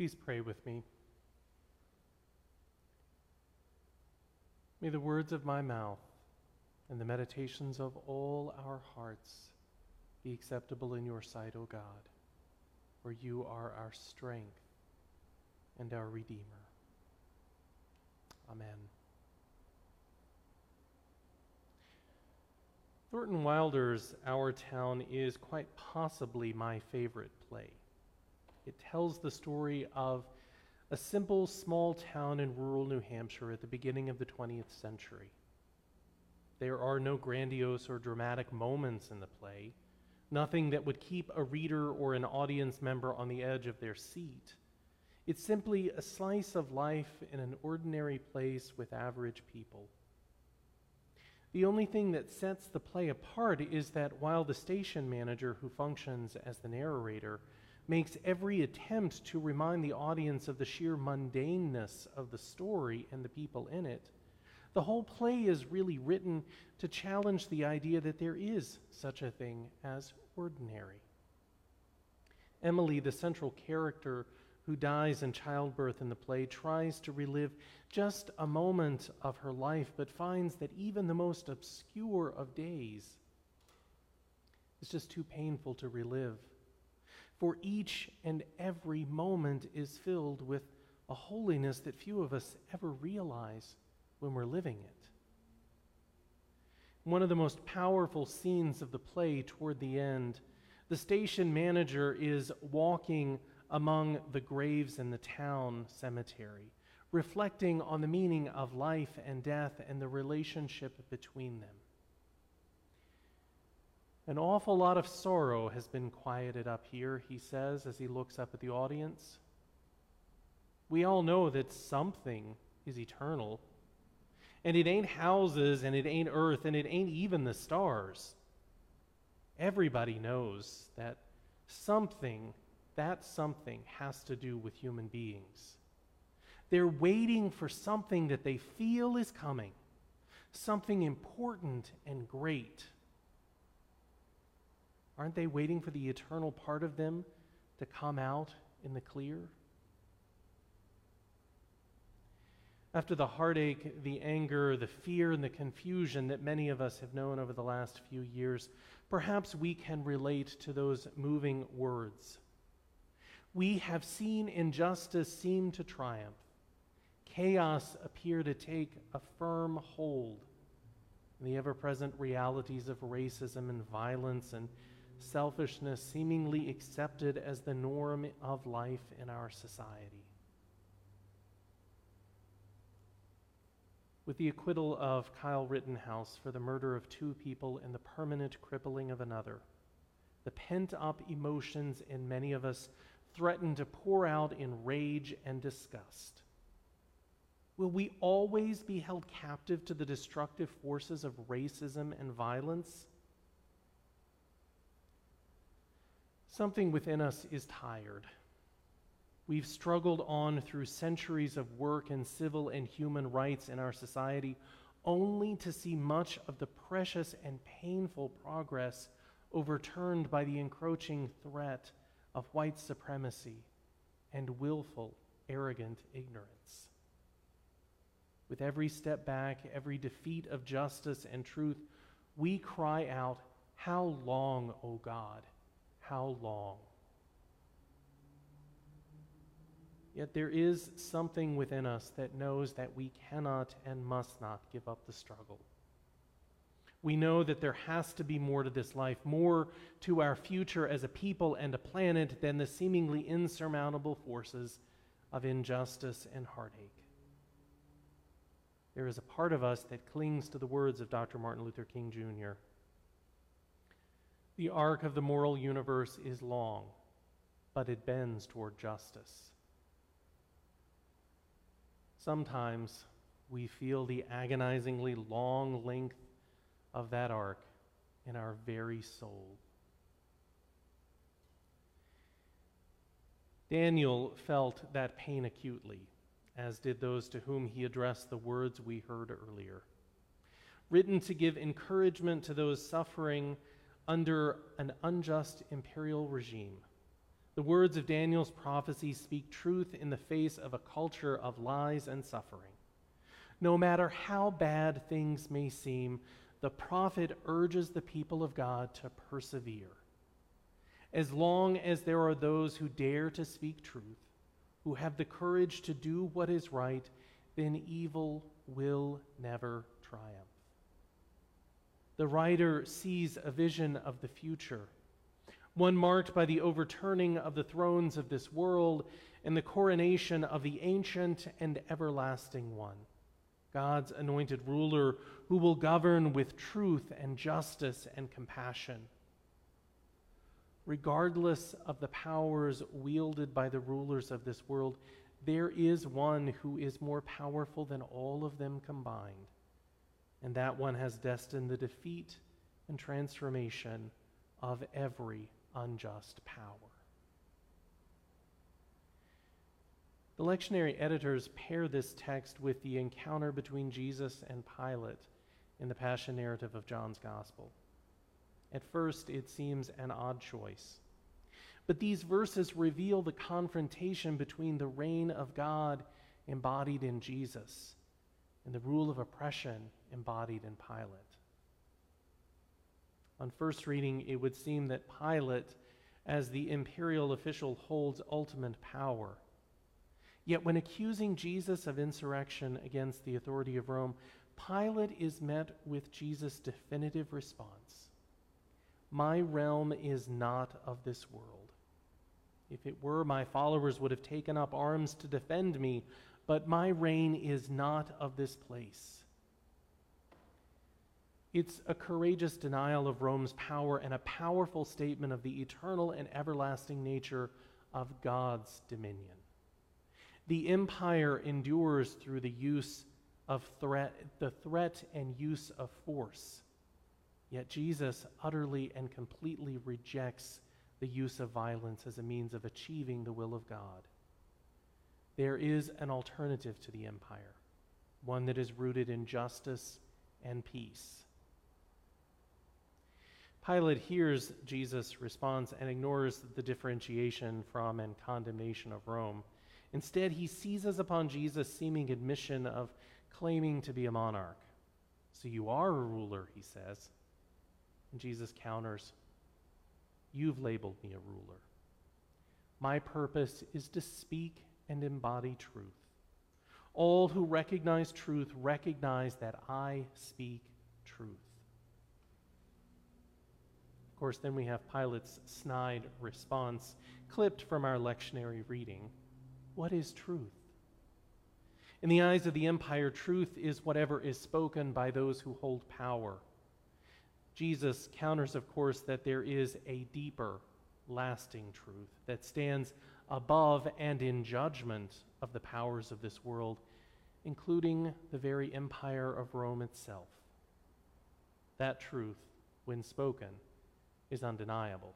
Please 0.00 0.14
pray 0.14 0.40
with 0.40 0.64
me. 0.64 0.82
May 4.80 4.88
the 4.88 4.98
words 4.98 5.30
of 5.30 5.44
my 5.44 5.60
mouth 5.60 5.98
and 6.88 6.98
the 6.98 7.04
meditations 7.04 7.78
of 7.78 7.94
all 8.06 8.54
our 8.64 8.80
hearts 8.94 9.50
be 10.24 10.32
acceptable 10.32 10.94
in 10.94 11.04
your 11.04 11.20
sight, 11.20 11.52
O 11.54 11.66
God, 11.70 12.08
for 13.02 13.12
you 13.12 13.44
are 13.44 13.74
our 13.76 13.92
strength 13.92 14.62
and 15.78 15.92
our 15.92 16.08
Redeemer. 16.08 16.64
Amen. 18.50 18.78
Thornton 23.10 23.44
Wilder's 23.44 24.14
Our 24.26 24.52
Town 24.52 25.04
is 25.10 25.36
quite 25.36 25.66
possibly 25.76 26.54
my 26.54 26.80
favorite 26.90 27.32
play. 27.50 27.68
It 28.66 28.78
tells 28.78 29.18
the 29.18 29.30
story 29.30 29.86
of 29.94 30.24
a 30.90 30.96
simple 30.96 31.46
small 31.46 31.94
town 31.94 32.40
in 32.40 32.56
rural 32.56 32.84
New 32.84 33.00
Hampshire 33.00 33.52
at 33.52 33.60
the 33.60 33.66
beginning 33.66 34.08
of 34.08 34.18
the 34.18 34.26
20th 34.26 34.70
century. 34.80 35.30
There 36.58 36.80
are 36.80 37.00
no 37.00 37.16
grandiose 37.16 37.88
or 37.88 37.98
dramatic 37.98 38.52
moments 38.52 39.10
in 39.10 39.20
the 39.20 39.26
play, 39.26 39.72
nothing 40.30 40.70
that 40.70 40.84
would 40.84 41.00
keep 41.00 41.30
a 41.34 41.42
reader 41.42 41.90
or 41.90 42.14
an 42.14 42.24
audience 42.24 42.82
member 42.82 43.14
on 43.14 43.28
the 43.28 43.42
edge 43.42 43.66
of 43.66 43.80
their 43.80 43.94
seat. 43.94 44.54
It's 45.26 45.42
simply 45.42 45.90
a 45.90 46.02
slice 46.02 46.54
of 46.54 46.72
life 46.72 47.22
in 47.32 47.40
an 47.40 47.54
ordinary 47.62 48.18
place 48.18 48.72
with 48.76 48.92
average 48.92 49.42
people. 49.52 49.88
The 51.52 51.64
only 51.64 51.86
thing 51.86 52.12
that 52.12 52.30
sets 52.30 52.68
the 52.68 52.80
play 52.80 53.08
apart 53.08 53.60
is 53.60 53.90
that 53.90 54.20
while 54.20 54.44
the 54.44 54.54
station 54.54 55.08
manager, 55.08 55.56
who 55.60 55.68
functions 55.68 56.36
as 56.44 56.58
the 56.58 56.68
narrator, 56.68 57.40
makes 57.88 58.16
every 58.24 58.62
attempt 58.62 59.24
to 59.24 59.40
remind 59.40 59.84
the 59.84 59.92
audience 59.92 60.48
of 60.48 60.58
the 60.58 60.64
sheer 60.64 60.96
mundaneness 60.96 62.06
of 62.16 62.30
the 62.30 62.38
story 62.38 63.06
and 63.12 63.24
the 63.24 63.28
people 63.28 63.66
in 63.68 63.86
it, 63.86 64.10
the 64.72 64.82
whole 64.82 65.02
play 65.02 65.44
is 65.44 65.66
really 65.66 65.98
written 65.98 66.44
to 66.78 66.88
challenge 66.88 67.48
the 67.48 67.64
idea 67.64 68.00
that 68.00 68.18
there 68.18 68.36
is 68.36 68.78
such 68.90 69.22
a 69.22 69.30
thing 69.30 69.66
as 69.82 70.12
ordinary. 70.36 71.00
Emily, 72.62 73.00
the 73.00 73.10
central 73.10 73.50
character 73.52 74.26
who 74.66 74.76
dies 74.76 75.22
in 75.22 75.32
childbirth 75.32 76.00
in 76.00 76.08
the 76.08 76.14
play, 76.14 76.46
tries 76.46 77.00
to 77.00 77.10
relive 77.10 77.50
just 77.88 78.30
a 78.38 78.46
moment 78.46 79.10
of 79.22 79.36
her 79.38 79.52
life, 79.52 79.92
but 79.96 80.08
finds 80.08 80.54
that 80.54 80.70
even 80.76 81.08
the 81.08 81.14
most 81.14 81.48
obscure 81.48 82.32
of 82.36 82.54
days 82.54 83.18
is 84.80 84.88
just 84.88 85.10
too 85.10 85.24
painful 85.24 85.74
to 85.74 85.88
relive 85.88 86.38
for 87.40 87.56
each 87.62 88.10
and 88.22 88.44
every 88.58 89.06
moment 89.06 89.66
is 89.74 89.98
filled 90.04 90.42
with 90.42 90.62
a 91.08 91.14
holiness 91.14 91.80
that 91.80 91.96
few 91.96 92.22
of 92.22 92.34
us 92.34 92.54
ever 92.74 92.92
realize 92.92 93.76
when 94.20 94.34
we're 94.34 94.44
living 94.44 94.76
it. 94.84 95.08
One 97.04 97.22
of 97.22 97.30
the 97.30 97.34
most 97.34 97.64
powerful 97.64 98.26
scenes 98.26 98.82
of 98.82 98.92
the 98.92 98.98
play 98.98 99.42
toward 99.42 99.80
the 99.80 99.98
end, 99.98 100.40
the 100.90 100.96
station 100.98 101.52
manager 101.52 102.14
is 102.20 102.52
walking 102.60 103.40
among 103.70 104.18
the 104.32 104.40
graves 104.40 104.98
in 104.98 105.10
the 105.10 105.18
town 105.18 105.86
cemetery, 105.88 106.70
reflecting 107.10 107.80
on 107.80 108.02
the 108.02 108.06
meaning 108.06 108.48
of 108.48 108.74
life 108.74 109.18
and 109.26 109.42
death 109.42 109.80
and 109.88 110.00
the 110.00 110.08
relationship 110.08 111.08
between 111.08 111.58
them. 111.60 111.79
An 114.30 114.38
awful 114.38 114.78
lot 114.78 114.96
of 114.96 115.08
sorrow 115.08 115.68
has 115.70 115.88
been 115.88 116.08
quieted 116.08 116.68
up 116.68 116.84
here, 116.88 117.20
he 117.28 117.36
says 117.36 117.84
as 117.84 117.98
he 117.98 118.06
looks 118.06 118.38
up 118.38 118.50
at 118.54 118.60
the 118.60 118.70
audience. 118.70 119.40
We 120.88 121.02
all 121.02 121.24
know 121.24 121.50
that 121.50 121.72
something 121.72 122.54
is 122.86 122.96
eternal. 122.96 123.60
And 124.64 124.76
it 124.76 124.86
ain't 124.86 125.06
houses, 125.06 125.82
and 125.82 125.96
it 125.96 126.06
ain't 126.06 126.28
earth, 126.30 126.64
and 126.64 126.76
it 126.76 126.86
ain't 126.88 127.08
even 127.08 127.42
the 127.42 127.52
stars. 127.52 128.36
Everybody 129.58 130.20
knows 130.20 130.84
that 130.96 131.16
something, 131.66 132.54
that 132.94 133.24
something, 133.24 133.80
has 133.98 134.22
to 134.22 134.36
do 134.36 134.58
with 134.58 134.76
human 134.76 135.08
beings. 135.08 135.78
They're 136.70 136.86
waiting 136.86 137.50
for 137.50 137.68
something 137.68 138.28
that 138.28 138.44
they 138.44 138.58
feel 138.58 139.16
is 139.16 139.32
coming, 139.32 139.72
something 140.52 141.02
important 141.02 141.90
and 142.06 142.28
great. 142.28 142.84
Aren't 145.20 145.34
they 145.34 145.46
waiting 145.46 145.82
for 145.82 145.90
the 145.90 146.08
eternal 146.08 146.50
part 146.50 146.82
of 146.82 146.96
them 146.96 147.26
to 147.78 147.84
come 147.84 148.18
out 148.18 148.48
in 148.86 148.94
the 148.94 149.02
clear? 149.02 149.50
After 152.94 153.14
the 153.14 153.26
heartache, 153.26 154.02
the 154.02 154.22
anger, 154.22 154.78
the 154.78 154.86
fear, 154.86 155.32
and 155.32 155.44
the 155.44 155.50
confusion 155.50 156.28
that 156.28 156.42
many 156.42 156.70
of 156.70 156.80
us 156.80 157.00
have 157.00 157.12
known 157.12 157.38
over 157.38 157.52
the 157.52 157.62
last 157.62 158.00
few 158.08 158.22
years, 158.22 158.70
perhaps 159.10 159.54
we 159.54 159.74
can 159.74 160.02
relate 160.02 160.58
to 160.60 160.72
those 160.72 161.06
moving 161.16 161.66
words. 161.76 162.38
We 163.52 163.76
have 163.76 164.04
seen 164.04 164.48
injustice 164.48 165.30
seem 165.30 165.70
to 165.72 165.84
triumph, 165.84 166.34
chaos 167.26 167.94
appear 168.02 168.42
to 168.42 168.54
take 168.54 168.96
a 169.12 169.20
firm 169.38 169.80
hold, 169.84 170.40
the 171.42 171.58
ever 171.58 171.74
present 171.74 172.14
realities 172.16 172.88
of 172.88 172.98
racism 173.00 173.68
and 173.68 173.86
violence 173.90 174.54
and 174.54 174.70
selfishness 175.20 176.02
seemingly 176.02 176.68
accepted 176.70 177.38
as 177.38 177.60
the 177.60 177.74
norm 177.74 178.26
of 178.42 178.66
life 178.66 179.12
in 179.20 179.30
our 179.30 179.50
society. 179.50 180.24
With 184.26 184.38
the 184.38 184.48
acquittal 184.48 184.96
of 185.00 185.30
Kyle 185.40 185.66
Rittenhouse 185.66 186.38
for 186.42 186.52
the 186.52 186.60
murder 186.60 186.94
of 186.94 187.08
two 187.08 187.34
people 187.42 187.80
and 187.84 187.94
the 187.94 187.98
permanent 187.98 188.60
crippling 188.60 189.10
of 189.10 189.20
another, 189.20 189.60
the 190.44 190.50
pent 190.52 190.94
up 190.98 191.20
emotions 191.28 192.02
in 192.08 192.28
many 192.28 192.52
of 192.52 192.64
us 192.64 192.88
threaten 193.34 193.74
to 193.74 193.84
pour 193.84 194.26
out 194.26 194.52
in 194.58 194.84
rage 194.84 195.34
and 195.44 195.60
disgust. 195.60 196.42
Will 197.76 197.90
we 197.90 198.12
always 198.20 198.82
be 198.82 198.98
held 198.98 199.26
captive 199.26 199.84
to 199.86 199.94
the 199.94 200.04
destructive 200.04 200.70
forces 200.82 201.24
of 201.24 201.48
racism 201.48 202.12
and 202.20 202.30
violence? 202.30 203.06
Something 206.50 206.90
within 206.90 207.20
us 207.20 207.46
is 207.52 207.66
tired. 207.66 208.26
We've 209.46 209.66
struggled 209.66 210.24
on 210.26 210.60
through 210.60 210.84
centuries 210.86 211.56
of 211.56 211.72
work 211.78 212.10
in 212.10 212.24
civil 212.24 212.68
and 212.70 212.86
human 212.86 213.30
rights 213.30 213.68
in 213.68 213.78
our 213.78 213.92
society 213.92 214.56
only 215.04 215.56
to 215.56 215.72
see 215.72 215.94
much 215.94 216.38
of 216.48 216.58
the 216.58 216.66
precious 216.66 217.34
and 217.44 217.64
painful 217.64 218.30
progress 218.44 219.08
overturned 219.52 220.28
by 220.28 220.44
the 220.44 220.58
encroaching 220.58 221.30
threat 221.42 221.90
of 222.34 222.46
white 222.52 222.78
supremacy 222.78 223.64
and 224.32 224.50
willful, 224.60 225.16
arrogant 225.48 225.98
ignorance. 226.12 226.90
With 228.48 228.60
every 228.60 228.88
step 228.88 229.24
back, 229.24 229.60
every 229.72 229.98
defeat 229.98 230.46
of 230.48 230.64
justice 230.64 231.26
and 231.32 231.44
truth, 231.44 231.78
we 232.36 232.58
cry 232.58 233.08
out, 233.08 233.40
How 233.76 234.18
long, 234.24 234.74
O 234.82 235.00
God? 235.02 235.42
How 236.10 236.36
long? 236.42 236.76
Yet 240.12 240.34
there 240.34 240.50
is 240.50 240.90
something 240.96 241.54
within 241.54 241.86
us 241.86 242.12
that 242.16 242.34
knows 242.34 242.72
that 242.74 242.96
we 242.96 243.12
cannot 243.30 243.76
and 243.86 244.04
must 244.04 244.40
not 244.40 244.60
give 244.72 244.88
up 244.88 245.06
the 245.06 245.12
struggle. 245.12 245.60
We 247.02 247.16
know 247.16 247.44
that 247.44 247.60
there 247.60 247.76
has 247.86 248.12
to 248.14 248.24
be 248.24 248.38
more 248.38 248.64
to 248.64 248.70
this 248.70 248.94
life, 248.96 249.18
more 249.24 249.68
to 250.00 250.20
our 250.20 250.34
future 250.34 250.86
as 250.86 251.04
a 251.04 251.08
people 251.08 251.54
and 251.54 251.74
a 251.74 251.78
planet 251.78 252.42
than 252.42 252.58
the 252.58 252.66
seemingly 252.66 253.20
insurmountable 253.20 254.16
forces 254.26 254.80
of 255.32 255.44
injustice 255.44 256.26
and 256.34 256.44
heartache. 256.44 256.90
There 258.96 259.06
is 259.06 259.16
a 259.16 259.22
part 259.22 259.52
of 259.52 259.62
us 259.62 259.84
that 259.84 260.12
clings 260.12 260.48
to 260.50 260.58
the 260.58 260.66
words 260.66 261.00
of 261.00 261.08
Dr. 261.08 261.38
Martin 261.38 261.64
Luther 261.64 261.84
King 261.84 262.10
Jr. 262.10 262.58
The 264.60 264.68
arc 264.68 265.04
of 265.04 265.14
the 265.14 265.22
moral 265.22 265.56
universe 265.56 266.18
is 266.22 266.42
long, 266.42 266.84
but 267.72 267.88
it 267.88 268.04
bends 268.04 268.46
toward 268.46 268.76
justice. 268.76 269.52
Sometimes 272.18 273.06
we 273.48 273.66
feel 273.66 274.04
the 274.04 274.22
agonizingly 274.30 275.14
long 275.14 275.82
length 275.86 276.18
of 276.92 277.08
that 277.08 277.30
arc 277.30 277.62
in 278.26 278.36
our 278.36 278.54
very 278.66 279.00
soul. 279.00 279.56
Daniel 283.70 284.34
felt 284.46 284.92
that 284.92 285.16
pain 285.16 285.46
acutely, 285.46 286.00
as 286.58 286.78
did 286.78 287.00
those 287.00 287.30
to 287.30 287.40
whom 287.40 287.66
he 287.66 287.84
addressed 287.86 288.28
the 288.28 288.36
words 288.36 288.78
we 288.78 289.02
heard 289.08 289.30
earlier. 289.30 289.84
Written 290.90 291.18
to 291.20 291.32
give 291.32 291.56
encouragement 291.56 292.44
to 292.44 292.52
those 292.52 292.86
suffering 292.86 293.56
under 294.08 294.56
an 294.78 294.92
unjust 295.02 295.62
imperial 295.70 296.28
regime. 296.28 296.78
The 297.54 297.62
words 297.62 297.96
of 297.96 298.06
Daniel's 298.06 298.50
prophecy 298.50 299.12
speak 299.12 299.50
truth 299.50 299.94
in 299.94 300.10
the 300.10 300.16
face 300.16 300.56
of 300.58 300.74
a 300.74 300.78
culture 300.78 301.36
of 301.36 301.58
lies 301.58 302.08
and 302.08 302.24
suffering. 302.24 302.72
No 303.60 303.76
matter 303.76 304.08
how 304.08 304.50
bad 304.50 305.08
things 305.08 305.50
may 305.50 305.68
seem, 305.68 306.20
the 306.60 306.70
prophet 306.70 307.38
urges 307.46 307.90
the 307.90 308.00
people 308.00 308.42
of 308.42 308.54
God 308.54 308.94
to 308.94 309.10
persevere. 309.30 309.96
As 311.12 311.32
long 311.32 311.76
as 311.78 312.02
there 312.02 312.20
are 312.20 312.34
those 312.34 312.76
who 312.76 312.88
dare 312.88 313.30
to 313.30 313.44
speak 313.44 313.82
truth, 313.82 314.04
who 314.84 314.94
have 314.94 315.16
the 315.16 315.24
courage 315.24 315.82
to 315.82 315.94
do 315.94 316.30
what 316.32 316.48
is 316.48 316.72
right, 316.72 317.08
then 317.56 317.82
evil 317.86 318.44
will 318.66 319.20
never 319.38 319.86
triumph. 320.02 320.49
The 322.20 322.28
writer 322.28 322.84
sees 322.84 323.38
a 323.42 323.50
vision 323.50 323.96
of 323.96 324.20
the 324.20 324.28
future, 324.28 324.90
one 325.72 325.96
marked 325.96 326.34
by 326.34 326.44
the 326.44 326.60
overturning 326.60 327.38
of 327.38 327.54
the 327.54 327.64
thrones 327.64 328.18
of 328.18 328.28
this 328.28 328.52
world 328.52 329.06
and 329.42 329.56
the 329.56 329.62
coronation 329.62 330.44
of 330.44 330.62
the 330.62 330.82
ancient 330.82 331.46
and 331.60 331.80
everlasting 331.88 332.76
one, 332.76 332.98
God's 333.72 334.12
anointed 334.12 334.60
ruler 334.66 335.16
who 335.48 335.56
will 335.56 335.74
govern 335.74 336.34
with 336.34 336.58
truth 336.58 337.10
and 337.18 337.38
justice 337.38 338.06
and 338.18 338.30
compassion. 338.30 339.00
Regardless 340.84 341.74
of 341.86 342.00
the 342.00 342.08
powers 342.08 342.82
wielded 342.92 343.54
by 343.54 343.70
the 343.70 343.80
rulers 343.80 344.30
of 344.30 344.44
this 344.44 344.68
world, 344.68 344.98
there 345.46 345.70
is 345.70 346.06
one 346.06 346.48
who 346.60 346.76
is 346.76 347.00
more 347.00 347.22
powerful 347.22 347.86
than 347.86 348.02
all 348.02 348.44
of 348.44 348.58
them 348.58 348.78
combined, 348.84 349.46
and 350.42 350.54
that 350.54 350.78
one 350.78 350.94
has 350.94 351.18
destined 351.18 351.68
the 351.68 351.76
defeat 351.76 352.36
and 352.88 352.98
transformation 352.98 354.10
of 354.62 354.82
every 354.94 355.48
unjust 355.76 356.44
power. 356.44 356.64
The 360.36 360.44
lectionary 360.44 360.96
editors 360.98 361.48
pair 361.48 361.86
this 361.86 362.14
text 362.16 362.60
with 362.60 362.82
the 362.82 362.96
encounter 362.96 363.52
between 363.52 363.90
Jesus 363.90 364.42
and 364.48 364.64
Pilate 364.76 365.18
in 365.80 365.88
the 365.88 365.94
Passion 365.94 366.36
narrative 366.36 366.74
of 366.74 366.86
John's 366.86 367.18
Gospel. 367.18 367.70
At 368.72 368.82
first, 368.90 369.28
it 369.28 369.50
seems 369.50 369.90
an 369.98 370.10
odd 370.10 370.40
choice. 370.40 371.00
But 371.86 371.98
these 371.98 372.22
verses 372.22 372.76
reveal 372.76 373.20
the 373.20 373.32
confrontation 373.32 374.36
between 374.36 374.78
the 374.78 374.86
reign 374.86 375.30
of 375.30 375.54
God 375.54 376.02
embodied 376.46 377.02
in 377.02 377.20
Jesus 377.20 377.96
and 378.70 378.74
the 378.76 378.88
rule 378.88 379.10
of 379.10 379.18
oppression 379.18 379.90
embodied 380.12 380.62
in 380.62 380.76
Pilate. 380.76 381.36
On 383.40 383.50
first 383.50 383.88
reading, 383.88 384.20
it 384.28 384.36
would 384.36 384.54
seem 384.54 384.86
that 384.86 385.08
Pilate, 385.18 385.74
as 386.24 386.50
the 386.50 386.70
imperial 386.70 387.32
official, 387.32 387.74
holds 387.74 388.22
ultimate 388.30 388.80
power. 388.80 389.38
Yet, 390.44 390.64
when 390.64 390.76
accusing 390.76 391.34
Jesus 391.34 391.88
of 391.88 391.98
insurrection 391.98 392.78
against 392.84 393.24
the 393.24 393.34
authority 393.34 393.76
of 393.76 393.88
Rome, 393.88 394.14
Pilate 394.68 395.16
is 395.18 395.40
met 395.40 395.72
with 395.84 396.12
Jesus' 396.12 396.60
definitive 396.60 397.32
response 397.32 398.10
My 399.10 399.40
realm 399.40 399.92
is 399.92 400.28
not 400.28 400.80
of 400.86 401.02
this 401.02 401.28
world. 401.28 401.72
If 402.70 402.86
it 402.86 403.02
were, 403.02 403.24
my 403.24 403.44
followers 403.46 403.98
would 403.98 404.12
have 404.12 404.22
taken 404.22 404.56
up 404.56 404.72
arms 404.72 405.14
to 405.14 405.26
defend 405.26 405.80
me, 405.80 406.04
but 406.50 406.66
my 406.66 406.88
reign 406.88 407.36
is 407.36 407.70
not 407.70 408.10
of 408.18 408.34
this 408.34 408.56
place. 408.56 409.22
It's 411.52 411.80
a 411.86 411.94
courageous 411.94 412.56
denial 412.56 413.06
of 413.06 413.22
Rome's 413.22 413.52
power 413.52 413.98
and 413.98 414.12
a 414.12 414.18
powerful 414.18 414.84
statement 414.84 415.32
of 415.32 415.44
the 415.44 415.60
eternal 415.60 416.10
and 416.10 416.26
everlasting 416.34 417.04
nature 417.04 417.50
of 417.94 418.20
God's 418.20 418.82
dominion. 418.88 419.36
The 420.48 420.66
empire 420.70 421.38
endures 421.38 422.14
through 422.14 422.40
the 422.40 422.50
use 422.50 423.04
of 423.46 423.70
threat, 423.78 424.12
the 424.40 424.50
threat 424.50 425.04
and 425.14 425.38
use 425.38 425.70
of 425.78 425.88
force. 426.04 426.64
Yet 427.50 427.68
Jesus 427.68 428.26
utterly 428.42 428.90
and 428.96 429.08
completely 429.08 429.78
rejects 429.84 430.58
the 430.98 431.06
use 431.06 431.38
of 431.38 431.50
violence 431.50 432.08
as 432.08 432.18
a 432.18 432.24
means 432.24 432.54
of 432.54 432.64
achieving 432.64 433.22
the 433.22 433.32
will 433.32 433.54
of 433.54 433.68
God. 433.68 434.08
There 435.40 435.56
is 435.56 435.90
an 436.00 436.10
alternative 436.10 436.78
to 436.82 436.90
the 436.90 437.06
empire, 437.06 437.54
one 438.26 438.44
that 438.44 438.58
is 438.58 438.74
rooted 438.74 439.08
in 439.08 439.24
justice 439.24 439.98
and 440.44 440.62
peace. 440.62 441.24
Pilate 443.64 443.96
hears 443.96 444.52
Jesus' 444.66 445.22
response 445.22 445.72
and 445.80 445.88
ignores 445.88 446.42
the 446.56 446.62
differentiation 446.62 447.64
from 447.72 448.00
and 448.00 448.16
condemnation 448.26 448.92
of 448.92 449.08
Rome. 449.08 449.42
Instead, 449.94 450.32
he 450.32 450.46
seizes 450.46 450.98
upon 450.98 451.30
Jesus' 451.30 451.72
seeming 451.72 452.10
admission 452.10 452.66
of 452.66 452.92
claiming 453.30 453.80
to 453.80 453.94
be 453.94 454.04
a 454.04 454.12
monarch. 454.12 454.60
So 455.32 455.48
you 455.48 455.70
are 455.70 455.88
a 455.88 456.04
ruler, 456.04 456.50
he 456.54 456.60
says. 456.60 457.08
And 458.12 458.20
Jesus 458.20 458.52
counters, 458.62 459.14
You've 460.34 460.60
labeled 460.60 460.96
me 461.02 461.14
a 461.14 461.18
ruler. 461.18 461.60
My 462.78 462.98
purpose 462.98 463.64
is 463.72 463.88
to 463.88 464.02
speak 464.02 464.64
and 464.90 465.04
embody 465.04 465.56
truth. 465.58 465.86
All 466.92 467.28
who 467.28 467.44
recognize 467.46 468.12
truth 468.12 468.52
recognize 468.60 469.36
that 469.36 469.54
I 469.68 470.04
speak 470.12 470.64
truth. 471.06 471.30
Of 474.12 474.18
course, 474.18 474.38
then 474.38 474.54
we 474.54 474.66
have 474.66 474.86
Pilate's 474.92 475.40
snide 475.46 476.02
response, 476.20 476.96
clipped 477.28 477.62
from 477.62 477.84
our 477.86 477.96
lectionary 477.96 478.64
reading. 478.68 479.08
What 479.76 479.92
is 479.92 480.12
truth? 480.12 480.52
In 482.02 482.08
the 482.08 482.22
eyes 482.22 482.46
of 482.46 482.54
the 482.54 482.66
empire, 482.66 483.10
truth 483.10 483.56
is 483.56 483.84
whatever 483.84 484.20
is 484.20 484.38
spoken 484.38 484.92
by 484.92 485.10
those 485.10 485.40
who 485.40 485.56
hold 485.60 485.88
power. 485.88 486.38
Jesus 487.54 488.08
counters, 488.12 488.54
of 488.54 488.68
course, 488.68 489.00
that 489.02 489.24
there 489.24 489.42
is 489.42 489.76
a 489.86 490.06
deeper, 490.12 490.60
lasting 491.08 491.72
truth 491.72 492.08
that 492.26 492.44
stands 492.44 492.94
above 493.30 493.88
and 493.98 494.22
in 494.22 494.44
judgment 494.44 495.14
of 495.40 495.52
the 495.52 495.60
powers 495.60 496.10
of 496.10 496.20
this 496.20 496.44
world, 496.44 496.78
including 497.44 498.12
the 498.30 498.38
very 498.38 498.74
empire 498.74 499.32
of 499.32 499.54
Rome 499.54 499.82
itself. 499.82 500.28
That 501.78 502.00
truth, 502.00 502.38
when 502.84 503.02
spoken, 503.02 503.48
is 504.30 504.42
undeniable. 504.42 505.14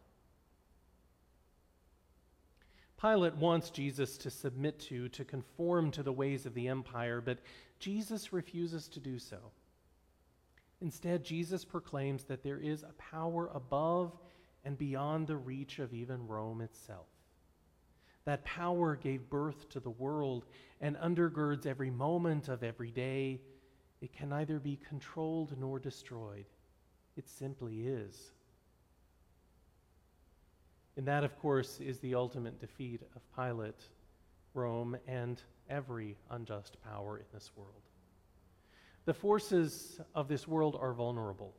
Pilate 3.00 3.34
wants 3.36 3.70
Jesus 3.70 4.16
to 4.18 4.30
submit 4.30 4.78
to, 4.80 5.08
to 5.10 5.24
conform 5.24 5.90
to 5.90 6.02
the 6.02 6.12
ways 6.12 6.46
of 6.46 6.54
the 6.54 6.68
empire, 6.68 7.20
but 7.20 7.38
Jesus 7.78 8.32
refuses 8.32 8.88
to 8.88 9.00
do 9.00 9.18
so. 9.18 9.38
Instead, 10.80 11.24
Jesus 11.24 11.64
proclaims 11.64 12.24
that 12.24 12.42
there 12.42 12.58
is 12.58 12.82
a 12.82 12.94
power 12.94 13.50
above 13.52 14.16
and 14.64 14.78
beyond 14.78 15.26
the 15.26 15.36
reach 15.36 15.78
of 15.78 15.92
even 15.92 16.26
Rome 16.26 16.60
itself. 16.60 17.06
That 18.24 18.44
power 18.44 18.96
gave 18.96 19.28
birth 19.28 19.68
to 19.70 19.80
the 19.80 19.90
world 19.90 20.46
and 20.80 20.96
undergirds 20.96 21.66
every 21.66 21.90
moment 21.90 22.48
of 22.48 22.62
every 22.62 22.90
day. 22.90 23.40
It 24.00 24.12
can 24.12 24.30
neither 24.30 24.58
be 24.58 24.78
controlled 24.88 25.54
nor 25.58 25.78
destroyed. 25.78 26.46
It 27.16 27.28
simply 27.28 27.86
is. 27.86 28.32
And 30.96 31.06
that, 31.06 31.24
of 31.24 31.38
course, 31.38 31.80
is 31.80 31.98
the 31.98 32.14
ultimate 32.14 32.60
defeat 32.60 33.02
of 33.14 33.22
Pilate, 33.36 33.88
Rome, 34.54 34.96
and 35.06 35.42
every 35.68 36.16
unjust 36.30 36.76
power 36.82 37.18
in 37.18 37.24
this 37.32 37.50
world. 37.56 37.82
The 39.04 39.14
forces 39.14 40.00
of 40.14 40.28
this 40.28 40.48
world 40.48 40.78
are 40.80 40.94
vulnerable. 40.94 41.52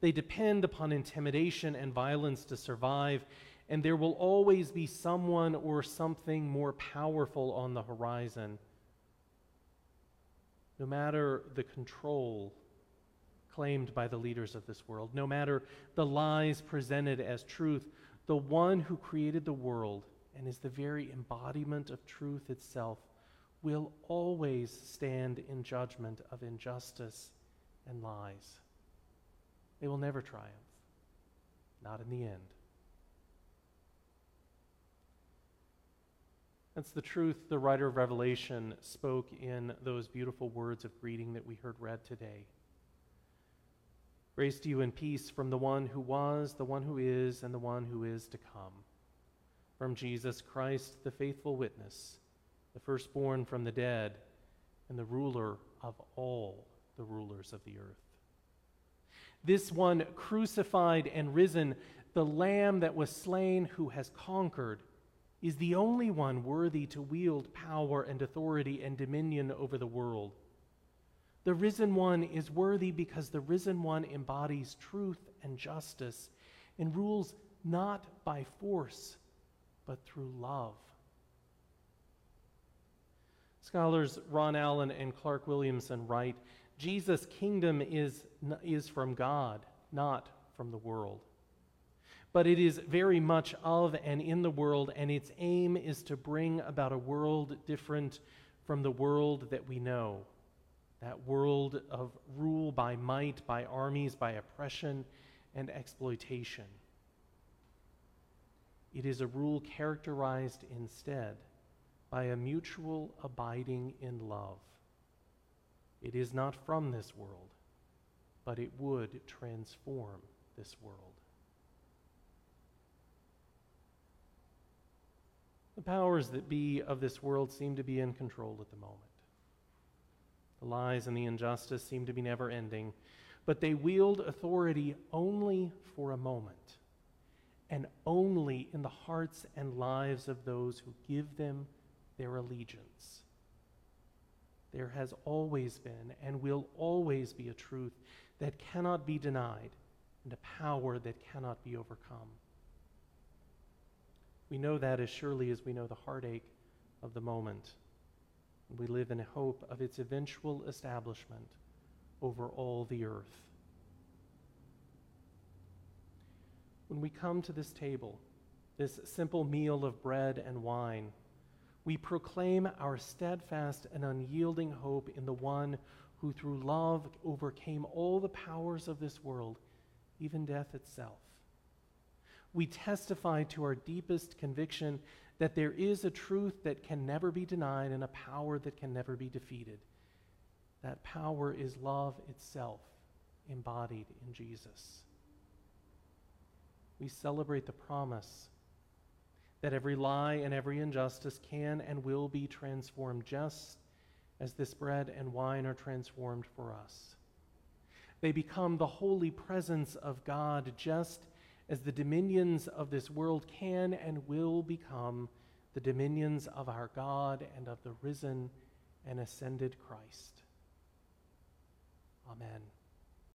They 0.00 0.12
depend 0.12 0.64
upon 0.64 0.92
intimidation 0.92 1.76
and 1.76 1.92
violence 1.92 2.44
to 2.46 2.56
survive, 2.56 3.24
and 3.70 3.84
there 3.84 3.96
will 3.96 4.12
always 4.14 4.72
be 4.72 4.84
someone 4.84 5.54
or 5.54 5.80
something 5.80 6.46
more 6.46 6.72
powerful 6.72 7.52
on 7.52 7.72
the 7.72 7.82
horizon. 7.82 8.58
No 10.80 10.86
matter 10.86 11.44
the 11.54 11.62
control 11.62 12.52
claimed 13.54 13.94
by 13.94 14.08
the 14.08 14.16
leaders 14.16 14.56
of 14.56 14.66
this 14.66 14.88
world, 14.88 15.10
no 15.14 15.24
matter 15.24 15.62
the 15.94 16.04
lies 16.04 16.60
presented 16.60 17.20
as 17.20 17.44
truth, 17.44 17.86
the 18.26 18.36
one 18.36 18.80
who 18.80 18.96
created 18.96 19.44
the 19.44 19.52
world 19.52 20.04
and 20.36 20.48
is 20.48 20.58
the 20.58 20.68
very 20.68 21.10
embodiment 21.12 21.90
of 21.90 22.04
truth 22.04 22.50
itself 22.50 22.98
will 23.62 23.92
always 24.08 24.70
stand 24.70 25.44
in 25.48 25.62
judgment 25.62 26.22
of 26.32 26.42
injustice 26.42 27.30
and 27.88 28.02
lies. 28.02 28.60
They 29.80 29.86
will 29.86 29.98
never 29.98 30.22
triumph, 30.22 30.48
not 31.84 32.00
in 32.00 32.10
the 32.10 32.24
end. 32.24 32.59
That's 36.74 36.92
the 36.92 37.02
truth 37.02 37.48
the 37.48 37.58
writer 37.58 37.88
of 37.88 37.96
Revelation 37.96 38.74
spoke 38.80 39.30
in 39.32 39.74
those 39.82 40.06
beautiful 40.06 40.50
words 40.50 40.84
of 40.84 40.98
greeting 41.00 41.32
that 41.32 41.44
we 41.44 41.56
heard 41.56 41.74
read 41.80 42.04
today. 42.04 42.46
Grace 44.36 44.60
to 44.60 44.68
you 44.68 44.80
and 44.80 44.94
peace 44.94 45.28
from 45.28 45.50
the 45.50 45.58
one 45.58 45.86
who 45.86 46.00
was, 46.00 46.54
the 46.54 46.64
one 46.64 46.82
who 46.82 46.98
is, 46.98 47.42
and 47.42 47.52
the 47.52 47.58
one 47.58 47.84
who 47.84 48.04
is 48.04 48.28
to 48.28 48.38
come 48.38 48.72
from 49.78 49.94
Jesus 49.96 50.40
Christ, 50.40 51.02
the 51.02 51.10
faithful 51.10 51.56
witness, 51.56 52.18
the 52.72 52.80
firstborn 52.80 53.44
from 53.44 53.64
the 53.64 53.72
dead, 53.72 54.18
and 54.88 54.98
the 54.98 55.04
ruler 55.04 55.56
of 55.82 55.94
all 56.14 56.68
the 56.96 57.04
rulers 57.04 57.52
of 57.52 57.64
the 57.64 57.78
earth. 57.78 58.00
This 59.42 59.72
one 59.72 60.04
crucified 60.14 61.10
and 61.12 61.34
risen, 61.34 61.74
the 62.14 62.24
Lamb 62.24 62.80
that 62.80 62.94
was 62.94 63.10
slain, 63.10 63.64
who 63.64 63.88
has 63.88 64.10
conquered, 64.10 64.80
is 65.42 65.56
the 65.56 65.74
only 65.74 66.10
one 66.10 66.44
worthy 66.44 66.86
to 66.86 67.00
wield 67.00 67.52
power 67.54 68.02
and 68.02 68.20
authority 68.20 68.82
and 68.82 68.96
dominion 68.96 69.50
over 69.52 69.78
the 69.78 69.86
world. 69.86 70.32
The 71.44 71.54
risen 71.54 71.94
one 71.94 72.22
is 72.22 72.50
worthy 72.50 72.90
because 72.90 73.30
the 73.30 73.40
risen 73.40 73.82
one 73.82 74.04
embodies 74.04 74.76
truth 74.78 75.30
and 75.42 75.56
justice 75.56 76.28
and 76.78 76.94
rules 76.94 77.34
not 77.64 78.06
by 78.24 78.44
force, 78.60 79.16
but 79.86 80.04
through 80.04 80.32
love. 80.38 80.74
Scholars 83.62 84.18
Ron 84.30 84.56
Allen 84.56 84.90
and 84.90 85.14
Clark 85.14 85.46
Williamson 85.46 86.06
write 86.06 86.36
Jesus' 86.76 87.26
kingdom 87.26 87.82
is, 87.82 88.24
is 88.62 88.88
from 88.88 89.14
God, 89.14 89.64
not 89.92 90.28
from 90.56 90.70
the 90.70 90.78
world. 90.78 91.20
But 92.32 92.46
it 92.46 92.58
is 92.58 92.78
very 92.78 93.18
much 93.18 93.54
of 93.64 93.96
and 94.04 94.22
in 94.22 94.42
the 94.42 94.50
world, 94.50 94.92
and 94.94 95.10
its 95.10 95.32
aim 95.38 95.76
is 95.76 96.02
to 96.04 96.16
bring 96.16 96.60
about 96.60 96.92
a 96.92 96.98
world 96.98 97.56
different 97.66 98.20
from 98.66 98.82
the 98.82 98.90
world 98.90 99.50
that 99.50 99.68
we 99.68 99.80
know. 99.80 100.20
That 101.02 101.26
world 101.26 101.82
of 101.90 102.12
rule 102.36 102.70
by 102.70 102.94
might, 102.96 103.44
by 103.46 103.64
armies, 103.64 104.14
by 104.14 104.32
oppression 104.32 105.04
and 105.54 105.70
exploitation. 105.70 106.66
It 108.92 109.06
is 109.06 109.20
a 109.20 109.26
rule 109.26 109.60
characterized 109.60 110.64
instead 110.76 111.36
by 112.10 112.24
a 112.24 112.36
mutual 112.36 113.14
abiding 113.22 113.94
in 114.00 114.28
love. 114.28 114.58
It 116.02 116.14
is 116.14 116.34
not 116.34 116.54
from 116.66 116.90
this 116.90 117.16
world, 117.16 117.54
but 118.44 118.58
it 118.58 118.72
would 118.78 119.26
transform 119.26 120.20
this 120.56 120.76
world. 120.82 121.19
The 125.80 125.84
powers 125.90 126.28
that 126.28 126.46
be 126.46 126.82
of 126.82 127.00
this 127.00 127.22
world 127.22 127.50
seem 127.50 127.74
to 127.76 127.82
be 127.82 128.00
in 128.00 128.12
control 128.12 128.58
at 128.60 128.70
the 128.70 128.76
moment. 128.76 129.00
The 130.60 130.66
lies 130.66 131.06
and 131.06 131.16
the 131.16 131.24
injustice 131.24 131.82
seem 131.82 132.04
to 132.04 132.12
be 132.12 132.20
never 132.20 132.50
ending, 132.50 132.92
but 133.46 133.62
they 133.62 133.72
wield 133.72 134.20
authority 134.20 134.94
only 135.10 135.72
for 135.96 136.10
a 136.10 136.18
moment 136.18 136.76
and 137.70 137.86
only 138.04 138.68
in 138.74 138.82
the 138.82 138.90
hearts 138.90 139.46
and 139.56 139.78
lives 139.78 140.28
of 140.28 140.44
those 140.44 140.78
who 140.80 140.92
give 141.08 141.34
them 141.38 141.66
their 142.18 142.36
allegiance. 142.36 143.22
There 144.74 144.92
has 144.94 145.14
always 145.24 145.78
been 145.78 146.12
and 146.22 146.42
will 146.42 146.68
always 146.76 147.32
be 147.32 147.48
a 147.48 147.54
truth 147.54 147.94
that 148.38 148.58
cannot 148.58 149.06
be 149.06 149.16
denied 149.16 149.70
and 150.24 150.34
a 150.34 150.58
power 150.58 150.98
that 150.98 151.24
cannot 151.32 151.64
be 151.64 151.74
overcome. 151.74 152.28
We 154.50 154.58
know 154.58 154.78
that 154.78 155.00
as 155.00 155.08
surely 155.08 155.50
as 155.50 155.64
we 155.64 155.72
know 155.72 155.86
the 155.86 155.94
heartache 155.94 156.50
of 157.02 157.14
the 157.14 157.20
moment. 157.20 157.70
We 158.76 158.86
live 158.86 159.10
in 159.10 159.20
hope 159.20 159.64
of 159.70 159.80
its 159.80 159.98
eventual 159.98 160.64
establishment 160.64 161.48
over 162.20 162.48
all 162.48 162.84
the 162.84 163.04
earth. 163.04 163.42
When 166.88 167.00
we 167.00 167.08
come 167.08 167.40
to 167.42 167.52
this 167.52 167.72
table, 167.72 168.18
this 168.76 168.98
simple 169.04 169.44
meal 169.44 169.84
of 169.84 170.02
bread 170.02 170.42
and 170.44 170.62
wine, 170.62 171.12
we 171.84 171.96
proclaim 171.96 172.68
our 172.80 172.98
steadfast 172.98 173.86
and 173.94 174.04
unyielding 174.04 174.72
hope 174.72 175.08
in 175.16 175.24
the 175.24 175.32
one 175.32 175.78
who 176.16 176.32
through 176.32 176.60
love 176.62 177.08
overcame 177.24 177.86
all 177.92 178.20
the 178.20 178.28
powers 178.28 178.88
of 178.88 179.00
this 179.00 179.22
world, 179.24 179.58
even 180.18 180.44
death 180.44 180.74
itself. 180.74 181.18
We 182.52 182.66
testify 182.66 183.44
to 183.44 183.64
our 183.64 183.74
deepest 183.74 184.38
conviction 184.38 184.98
that 185.38 185.54
there 185.54 185.72
is 185.72 186.04
a 186.04 186.10
truth 186.10 186.64
that 186.64 186.82
can 186.82 187.06
never 187.06 187.30
be 187.30 187.46
denied 187.46 187.92
and 187.92 188.04
a 188.04 188.08
power 188.08 188.58
that 188.58 188.76
can 188.76 188.92
never 188.92 189.16
be 189.16 189.28
defeated. 189.28 189.78
That 190.82 191.02
power 191.02 191.54
is 191.54 191.76
love 191.76 192.20
itself, 192.28 192.80
embodied 193.48 194.06
in 194.26 194.32
Jesus 194.32 195.02
we 197.00 197.08
celebrate 197.08 197.66
the 197.66 197.72
promise 197.72 198.50
that 199.62 199.72
every 199.72 199.96
lie 199.96 200.34
and 200.34 200.54
every 200.54 200.78
injustice 200.78 201.40
can 201.50 201.80
and 201.80 202.04
will 202.04 202.28
be 202.28 202.46
transformed 202.46 203.24
just 203.24 203.78
as 204.38 204.52
this 204.52 204.74
bread 204.74 205.12
and 205.18 205.32
wine 205.32 205.66
are 205.66 205.74
transformed 205.74 206.44
for 206.56 206.72
us. 206.72 207.16
They 208.20 208.32
become 208.32 208.76
the 208.76 208.86
holy 208.86 209.30
presence 209.30 209.96
of 209.96 210.22
God 210.24 210.72
just 210.76 211.26
as 211.70 211.80
the 211.80 211.92
dominions 211.92 212.66
of 212.66 212.90
this 212.90 213.08
world 213.08 213.46
can 213.46 213.94
and 213.94 214.26
will 214.26 214.60
become 214.60 215.28
the 215.72 215.80
dominions 215.80 216.48
of 216.48 216.68
our 216.68 216.90
God 216.96 217.46
and 217.56 217.68
of 217.68 217.80
the 217.84 217.92
risen 218.02 218.50
and 219.06 219.20
ascended 219.20 219.76
Christ. 219.78 220.42
Amen. 222.28 222.60